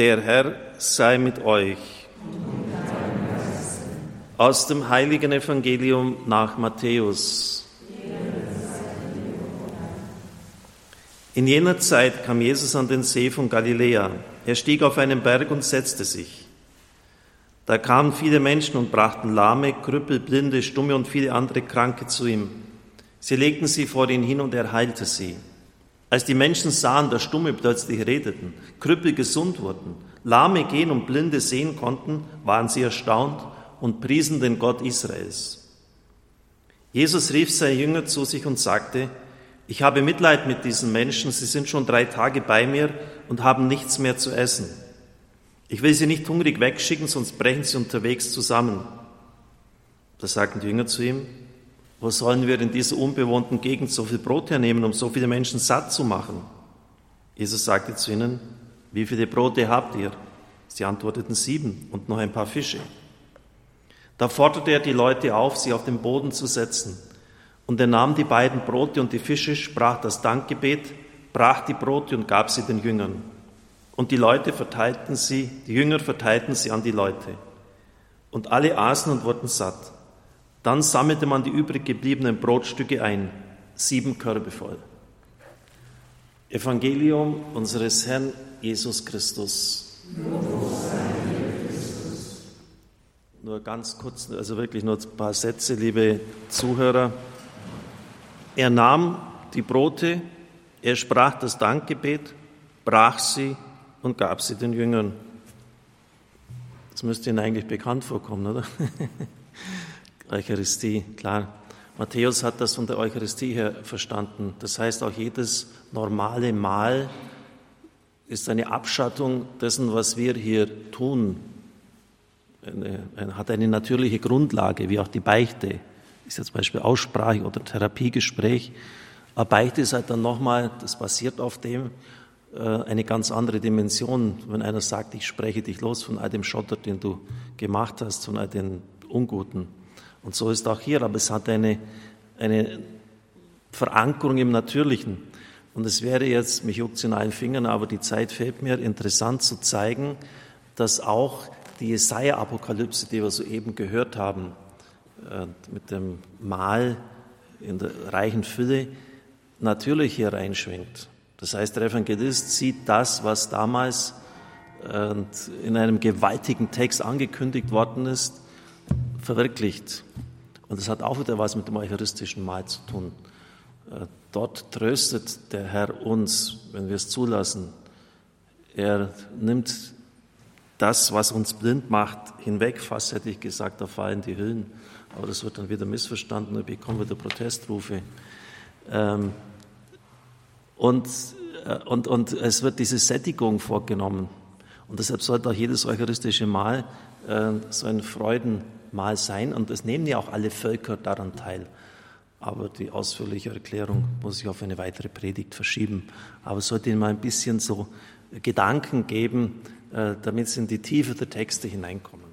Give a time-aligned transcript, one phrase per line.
[0.00, 1.76] Der Herr sei mit euch.
[4.38, 7.68] Aus dem heiligen Evangelium nach Matthäus.
[11.34, 14.10] In jener Zeit kam Jesus an den See von Galiläa.
[14.46, 16.46] Er stieg auf einen Berg und setzte sich.
[17.66, 22.24] Da kamen viele Menschen und brachten Lahme, Krüppel, Blinde, Stumme und viele andere Kranke zu
[22.26, 22.48] ihm.
[23.18, 25.36] Sie legten sie vor ihn hin und er heilte sie.
[26.10, 29.94] Als die Menschen sahen, dass Stumme plötzlich redeten, Krüppel gesund wurden,
[30.24, 33.42] Lahme gehen und Blinde sehen konnten, waren sie erstaunt
[33.80, 35.68] und priesen den Gott Israels.
[36.92, 39.08] Jesus rief seine Jünger zu sich und sagte,
[39.68, 42.92] ich habe Mitleid mit diesen Menschen, sie sind schon drei Tage bei mir
[43.28, 44.68] und haben nichts mehr zu essen.
[45.68, 48.84] Ich will sie nicht hungrig wegschicken, sonst brechen sie unterwegs zusammen.
[50.18, 51.26] Da sagten die Jünger zu ihm,
[52.00, 55.58] wo sollen wir in dieser unbewohnten Gegend so viel Brot hernehmen, um so viele Menschen
[55.58, 56.42] satt zu machen?
[57.36, 58.40] Jesus sagte zu ihnen,
[58.92, 60.10] wie viele Brote habt ihr?
[60.68, 62.80] Sie antworteten sieben und noch ein paar Fische.
[64.16, 66.98] Da forderte er die Leute auf, sie auf den Boden zu setzen.
[67.66, 70.92] Und er nahm die beiden Brote und die Fische, sprach das Dankgebet,
[71.32, 73.22] brach die Brote und gab sie den Jüngern.
[73.94, 77.34] Und die Leute verteilten sie, die Jünger verteilten sie an die Leute.
[78.30, 79.92] Und alle aßen und wurden satt.
[80.62, 83.30] Dann sammelte man die übrig gebliebenen Brotstücke ein,
[83.74, 84.78] sieben Körbe voll.
[86.50, 90.02] Evangelium unseres Herrn Jesus Christus.
[93.42, 97.12] Nur ganz kurz, also wirklich nur ein paar Sätze, liebe Zuhörer.
[98.56, 99.18] Er nahm
[99.54, 100.20] die Brote,
[100.82, 102.34] er sprach das Dankgebet,
[102.84, 103.56] brach sie
[104.02, 105.12] und gab sie den Jüngern.
[106.90, 108.64] Das müsste Ihnen eigentlich bekannt vorkommen, oder?
[110.30, 111.48] Eucharistie, klar.
[111.98, 114.54] Matthäus hat das von der Eucharistie her verstanden.
[114.60, 117.10] Das heißt, auch jedes normale Mahl
[118.28, 121.36] ist eine Abschattung dessen, was wir hier tun.
[122.64, 125.80] Eine, eine, hat eine natürliche Grundlage, wie auch die Beichte.
[126.26, 128.72] Ist jetzt zum Beispiel Aussprache oder Therapiegespräch.
[129.34, 131.90] Aber Beichte ist halt dann nochmal, das basiert auf dem,
[132.54, 134.38] äh, eine ganz andere Dimension.
[134.46, 137.20] Wenn einer sagt, ich spreche dich los von all dem Schotter, den du
[137.56, 139.79] gemacht hast, von all den Unguten.
[140.22, 141.78] Und so ist auch hier, aber es hat eine,
[142.38, 142.80] eine
[143.72, 145.18] Verankerung im Natürlichen.
[145.74, 149.42] Und es wäre jetzt, mich juckt in allen Fingern, aber die Zeit fehlt mir, interessant
[149.42, 150.16] zu zeigen,
[150.74, 151.44] dass auch
[151.78, 154.52] die Jesaja-Apokalypse, die wir soeben gehört haben,
[155.30, 156.96] äh, mit dem Mal
[157.60, 158.88] in der reichen Fülle,
[159.60, 161.08] natürlich hier reinschwingt.
[161.36, 164.14] Das heißt, der Evangelist sieht das, was damals
[164.86, 165.14] äh,
[165.64, 168.40] in einem gewaltigen Text angekündigt worden ist,
[169.22, 170.04] verwirklicht.
[170.68, 173.12] Und das hat auch wieder was mit dem eucharistischen Mahl zu tun.
[173.90, 177.72] Äh, dort tröstet der Herr uns, wenn wir es zulassen.
[178.74, 179.92] Er nimmt
[180.78, 182.80] das, was uns blind macht, hinweg.
[182.80, 184.66] Fast hätte ich gesagt, da fallen die Hüllen.
[185.16, 188.00] Aber das wird dann wieder missverstanden, da bekommen wieder Protestrufe.
[188.90, 189.32] Ähm,
[190.76, 191.08] und,
[191.66, 194.28] äh, und, und es wird diese Sättigung vorgenommen.
[194.88, 196.84] Und deshalb sollte auch jedes eucharistische Mahl
[197.26, 199.52] äh, so ein Freuden mal sein.
[199.52, 201.66] Und es nehmen ja auch alle Völker daran teil.
[202.40, 206.08] Aber die ausführliche Erklärung muss ich auf eine weitere Predigt verschieben.
[206.42, 207.88] Aber es sollte Ihnen mal ein bisschen so
[208.42, 209.60] Gedanken geben,
[209.92, 212.29] äh, damit Sie in die Tiefe der Texte hineinkommen.